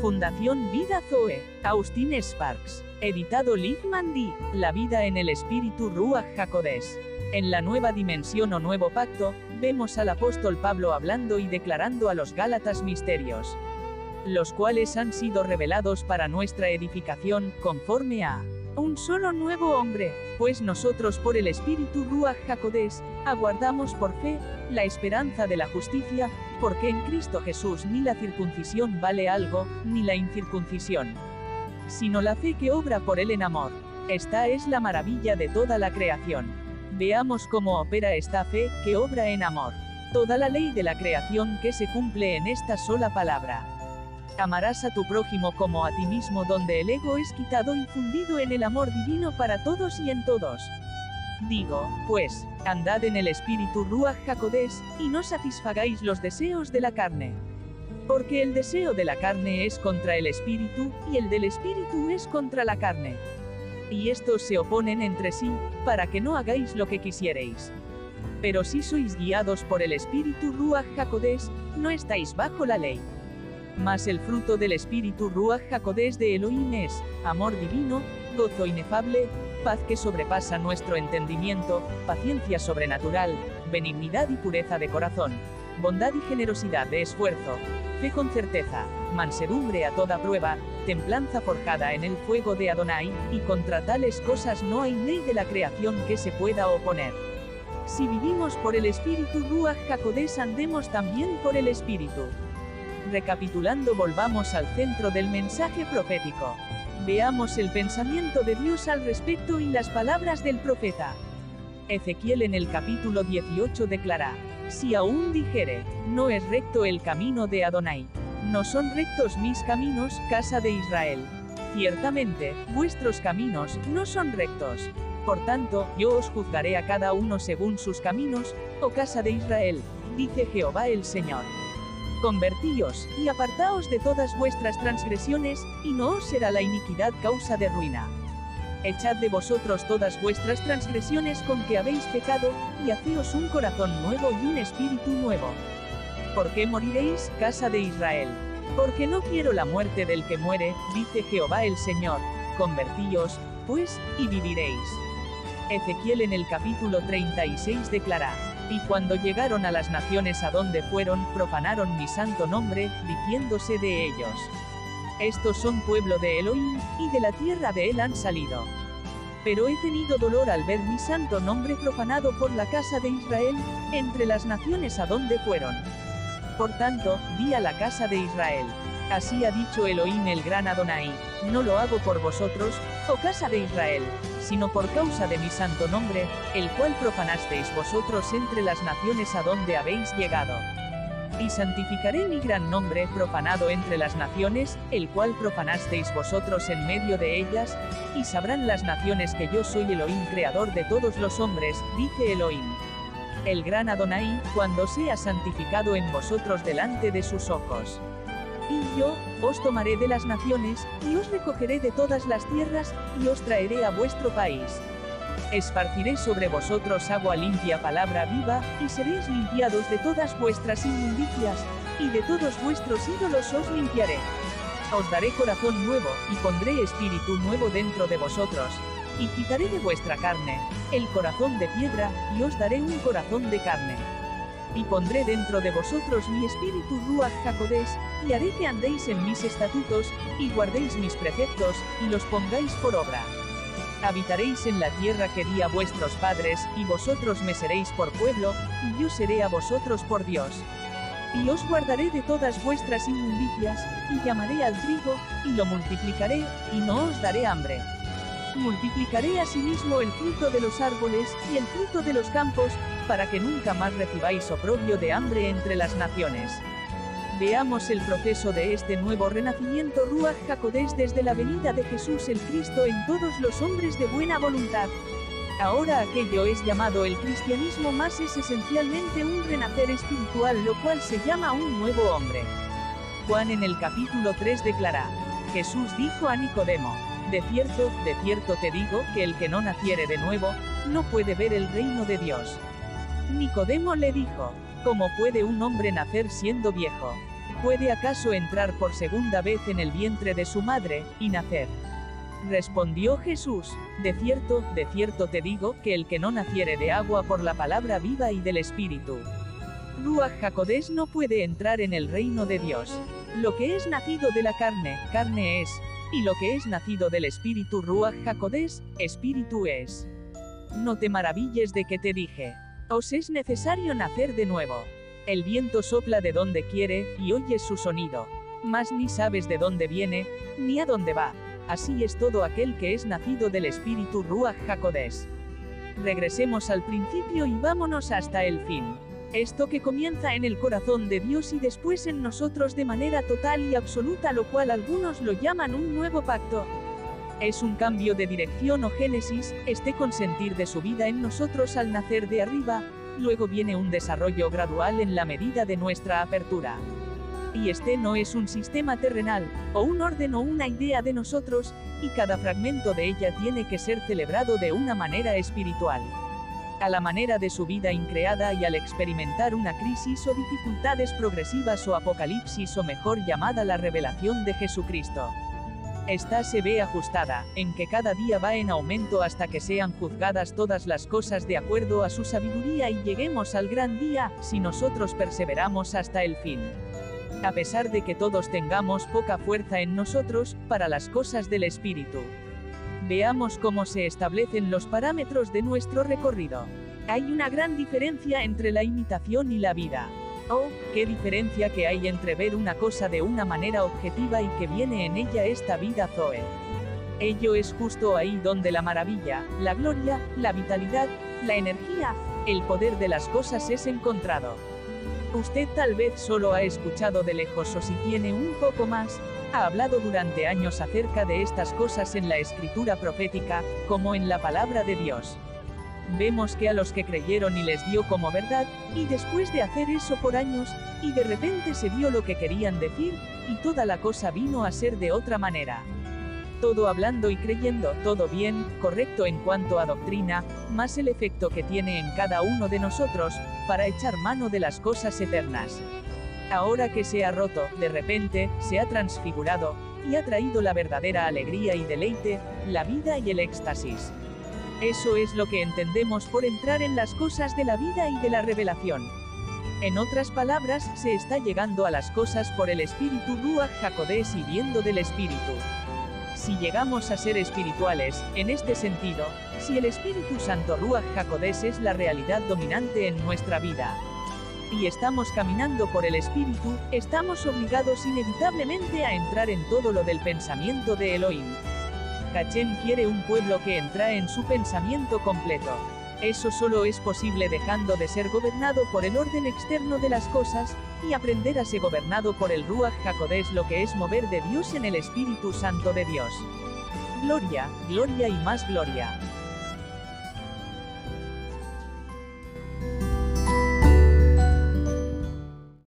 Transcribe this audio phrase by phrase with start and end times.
[0.00, 2.84] Fundación Vida Zoe, Austin Sparks.
[3.00, 6.96] Editado Liv Mandy, La vida en el espíritu Ruach Jacodés.
[7.32, 12.14] En la nueva dimensión o nuevo pacto, vemos al apóstol Pablo hablando y declarando a
[12.14, 13.56] los Gálatas misterios,
[14.24, 18.44] los cuales han sido revelados para nuestra edificación, conforme a
[18.78, 24.38] un solo nuevo hombre, pues nosotros por el espíritu Ruach Jacodés, aguardamos por fe,
[24.70, 26.30] la esperanza de la justicia,
[26.60, 31.14] porque en Cristo Jesús ni la circuncisión vale algo, ni la incircuncisión,
[31.88, 33.72] sino la fe que obra por él en amor.
[34.08, 36.46] Esta es la maravilla de toda la creación.
[36.92, 39.72] Veamos cómo opera esta fe, que obra en amor.
[40.12, 43.77] Toda la ley de la creación que se cumple en esta sola palabra.
[44.38, 48.38] Amarás a tu prójimo como a ti mismo donde el ego es quitado y fundido
[48.38, 50.62] en el amor divino para todos y en todos.
[51.48, 56.92] Digo, pues, andad en el espíritu Ruach Jacodés, y no satisfagáis los deseos de la
[56.92, 57.32] carne.
[58.06, 62.26] Porque el deseo de la carne es contra el espíritu, y el del espíritu es
[62.26, 63.16] contra la carne
[63.90, 65.50] y estos se oponen entre sí,
[65.84, 67.72] para que no hagáis lo que quisierais.
[68.40, 73.00] Pero si sois guiados por el espíritu Ruach Jacodés, no estáis bajo la ley.
[73.78, 78.02] Mas el fruto del espíritu Ruach Jacodés de Elohim es, amor divino,
[78.36, 79.28] gozo inefable,
[79.62, 83.36] paz que sobrepasa nuestro entendimiento, paciencia sobrenatural,
[83.70, 85.32] benignidad y pureza de corazón,
[85.80, 87.56] bondad y generosidad de esfuerzo,
[88.00, 88.84] fe con certeza,
[89.14, 94.64] mansedumbre a toda prueba, templanza forjada en el fuego de Adonai, y contra tales cosas
[94.64, 97.12] no hay ley de la creación que se pueda oponer.
[97.86, 102.26] Si vivimos por el Espíritu Ruach Jacodés andemos también por el Espíritu.
[103.10, 106.56] Recapitulando volvamos al centro del mensaje profético.
[107.06, 111.14] Veamos el pensamiento de Dios al respecto y las palabras del profeta.
[111.88, 114.34] Ezequiel en el capítulo 18 declara,
[114.68, 118.06] si aún dijere, no es recto el camino de Adonai.
[118.50, 121.24] No son rectos mis caminos, casa de Israel.
[121.74, 124.90] Ciertamente, vuestros caminos no son rectos.
[125.24, 129.80] Por tanto, yo os juzgaré a cada uno según sus caminos, oh casa de Israel,
[130.16, 131.44] dice Jehová el Señor.
[132.20, 137.68] Convertíos, y apartaos de todas vuestras transgresiones, y no os será la iniquidad causa de
[137.68, 138.08] ruina.
[138.82, 142.50] Echad de vosotros todas vuestras transgresiones con que habéis pecado,
[142.84, 145.48] y haceos un corazón nuevo y un espíritu nuevo.
[146.34, 148.28] ¿Por qué moriréis, casa de Israel?
[148.76, 152.18] Porque no quiero la muerte del que muere, dice Jehová el Señor.
[152.56, 154.88] Convertíos, pues, y viviréis.
[155.70, 158.32] Ezequiel en el capítulo 36 declara,
[158.70, 164.06] y cuando llegaron a las naciones a donde fueron, profanaron mi santo nombre, diciéndose de
[164.06, 164.50] ellos.
[165.20, 168.64] Estos son pueblo de Elohim, y de la tierra de él han salido.
[169.44, 173.56] Pero he tenido dolor al ver mi santo nombre profanado por la casa de Israel,
[173.92, 175.74] entre las naciones a donde fueron.
[176.56, 178.66] Por tanto, di a la casa de Israel.
[179.10, 181.10] Así ha dicho Elohim el gran Adonai,
[181.50, 182.74] no lo hago por vosotros,
[183.08, 184.02] oh casa de Israel,
[184.38, 189.42] sino por causa de mi santo nombre, el cual profanasteis vosotros entre las naciones a
[189.42, 190.54] donde habéis llegado.
[191.40, 197.16] Y santificaré mi gran nombre profanado entre las naciones, el cual profanasteis vosotros en medio
[197.16, 197.78] de ellas,
[198.14, 202.74] y sabrán las naciones que yo soy Elohim creador de todos los hombres, dice Elohim.
[203.46, 208.02] El gran Adonai, cuando sea santificado en vosotros delante de sus ojos.
[208.70, 213.28] Y yo, os tomaré de las naciones, y os recogeré de todas las tierras, y
[213.28, 214.80] os traeré a vuestro país.
[215.52, 221.64] Esparciré sobre vosotros agua limpia, palabra viva, y seréis limpiados de todas vuestras inmundicias,
[221.98, 224.18] y de todos vuestros ídolos os limpiaré.
[224.92, 228.68] Os daré corazón nuevo, y pondré espíritu nuevo dentro de vosotros,
[229.18, 230.60] y quitaré de vuestra carne,
[230.92, 233.96] el corazón de piedra, y os daré un corazón de carne.
[234.78, 237.88] Y pondré dentro de vosotros mi espíritu Ruach Jacodés,
[238.24, 240.06] y haré que andéis en mis estatutos,
[240.38, 243.20] y guardéis mis preceptos, y los pongáis por obra.
[244.04, 248.54] Habitaréis en la tierra que di a vuestros padres, y vosotros me seréis por pueblo,
[248.84, 250.52] y yo seré a vosotros por Dios.
[251.34, 256.76] Y os guardaré de todas vuestras inmundicias, y llamaré al trigo, y lo multiplicaré, y
[256.78, 257.82] no os daré hambre.
[258.54, 262.70] Multiplicaré asimismo el fruto de los árboles, y el fruto de los campos,
[263.08, 266.52] para que nunca más recibáis oprobio de hambre entre las naciones.
[267.40, 272.38] Veamos el proceso de este nuevo renacimiento Ruach Jacodés desde la venida de Jesús el
[272.38, 274.88] Cristo en todos los hombres de buena voluntad.
[275.60, 281.18] Ahora aquello es llamado el cristianismo más es esencialmente un renacer espiritual lo cual se
[281.24, 282.42] llama un nuevo hombre.
[283.26, 285.04] Juan en el capítulo 3 declara,
[285.52, 286.94] Jesús dijo a Nicodemo,
[287.30, 290.54] de cierto, de cierto te digo, que el que no naciere de nuevo,
[290.88, 292.58] no puede ver el reino de Dios.
[293.30, 294.52] Nicodemo le dijo,
[294.84, 297.14] ¿cómo puede un hombre nacer siendo viejo?
[297.62, 301.68] ¿Puede acaso entrar por segunda vez en el vientre de su madre, y nacer?
[302.48, 303.68] Respondió Jesús,
[304.02, 307.54] de cierto, de cierto te digo, que el que no naciere de agua por la
[307.54, 309.18] palabra viva y del Espíritu.
[310.04, 312.98] Ruach Jacodés no puede entrar en el reino de Dios.
[313.36, 315.68] Lo que es nacido de la carne, carne es,
[316.12, 320.06] y lo que es nacido del Espíritu Ruach Jacodés, Espíritu es.
[320.76, 322.54] No te maravilles de que te dije.
[322.90, 324.82] Os es necesario nacer de nuevo.
[325.26, 328.26] El viento sopla de donde quiere, y oyes su sonido.
[328.62, 330.26] Mas ni sabes de dónde viene,
[330.58, 331.34] ni a dónde va.
[331.68, 335.28] Así es todo aquel que es nacido del espíritu Ruach Jacodés.
[336.02, 338.96] Regresemos al principio y vámonos hasta el fin.
[339.34, 343.70] Esto que comienza en el corazón de Dios y después en nosotros de manera total
[343.70, 346.66] y absoluta, lo cual algunos lo llaman un nuevo pacto.
[347.40, 351.92] Es un cambio de dirección o génesis, este consentir de su vida en nosotros al
[351.92, 352.82] nacer de arriba,
[353.16, 356.76] luego viene un desarrollo gradual en la medida de nuestra apertura.
[357.54, 361.72] Y este no es un sistema terrenal, o un orden o una idea de nosotros,
[362.02, 366.02] y cada fragmento de ella tiene que ser celebrado de una manera espiritual.
[366.80, 371.86] A la manera de su vida increada y al experimentar una crisis o dificultades progresivas
[371.86, 375.30] o apocalipsis o mejor llamada la revelación de Jesucristo.
[376.08, 380.54] Esta se ve ajustada, en que cada día va en aumento hasta que sean juzgadas
[380.54, 385.14] todas las cosas de acuerdo a su sabiduría y lleguemos al gran día, si nosotros
[385.14, 386.60] perseveramos hasta el fin
[387.42, 392.22] a pesar de que todos tengamos poca fuerza en nosotros, para las cosas del Espíritu.
[393.08, 396.66] Veamos cómo se establecen los parámetros de nuestro recorrido.
[397.06, 400.08] Hay una gran diferencia entre la imitación y la vida.
[400.50, 404.66] Oh, qué diferencia que hay entre ver una cosa de una manera objetiva y que
[404.66, 406.40] viene en ella esta vida Zoe.
[407.20, 411.08] Ello es justo ahí donde la maravilla, la gloria, la vitalidad,
[411.44, 412.14] la energía,
[412.46, 414.56] el poder de las cosas es encontrado.
[415.34, 419.20] Usted tal vez solo ha escuchado de lejos o si tiene un poco más,
[419.52, 424.40] ha hablado durante años acerca de estas cosas en la escritura profética, como en la
[424.40, 425.36] palabra de Dios.
[426.16, 429.90] Vemos que a los que creyeron y les dio como verdad, y después de hacer
[429.90, 430.70] eso por años,
[431.02, 433.14] y de repente se vio lo que querían decir,
[433.48, 435.82] y toda la cosa vino a ser de otra manera
[436.60, 441.62] todo hablando y creyendo, todo bien, correcto en cuanto a doctrina, más el efecto que
[441.62, 443.34] tiene en cada uno de nosotros,
[443.66, 445.80] para echar mano de las cosas eternas.
[446.50, 449.74] Ahora que se ha roto, de repente, se ha transfigurado,
[450.08, 454.12] y ha traído la verdadera alegría y deleite, la vida y el éxtasis.
[454.80, 458.30] Eso es lo que entendemos por entrar en las cosas de la vida y de
[458.30, 459.10] la revelación.
[459.82, 464.42] En otras palabras, se está llegando a las cosas por el espíritu Ruach Jacodés y
[464.44, 465.52] viendo del espíritu.
[466.36, 469.26] Si llegamos a ser espirituales, en este sentido,
[469.60, 473.96] si el Espíritu Santo Ruach Jacodés es la realidad dominante en nuestra vida,
[474.70, 480.20] y estamos caminando por el Espíritu, estamos obligados inevitablemente a entrar en todo lo del
[480.20, 481.54] pensamiento de Elohim.
[482.32, 485.70] Kachem quiere un pueblo que entra en su pensamiento completo.
[486.22, 490.76] Eso solo es posible dejando de ser gobernado por el orden externo de las cosas,
[491.08, 494.74] y aprender a ser gobernado por el Ruach HaKodesh lo que es mover de Dios
[494.74, 496.32] en el Espíritu Santo de Dios.
[497.22, 499.18] Gloria, gloria y más gloria.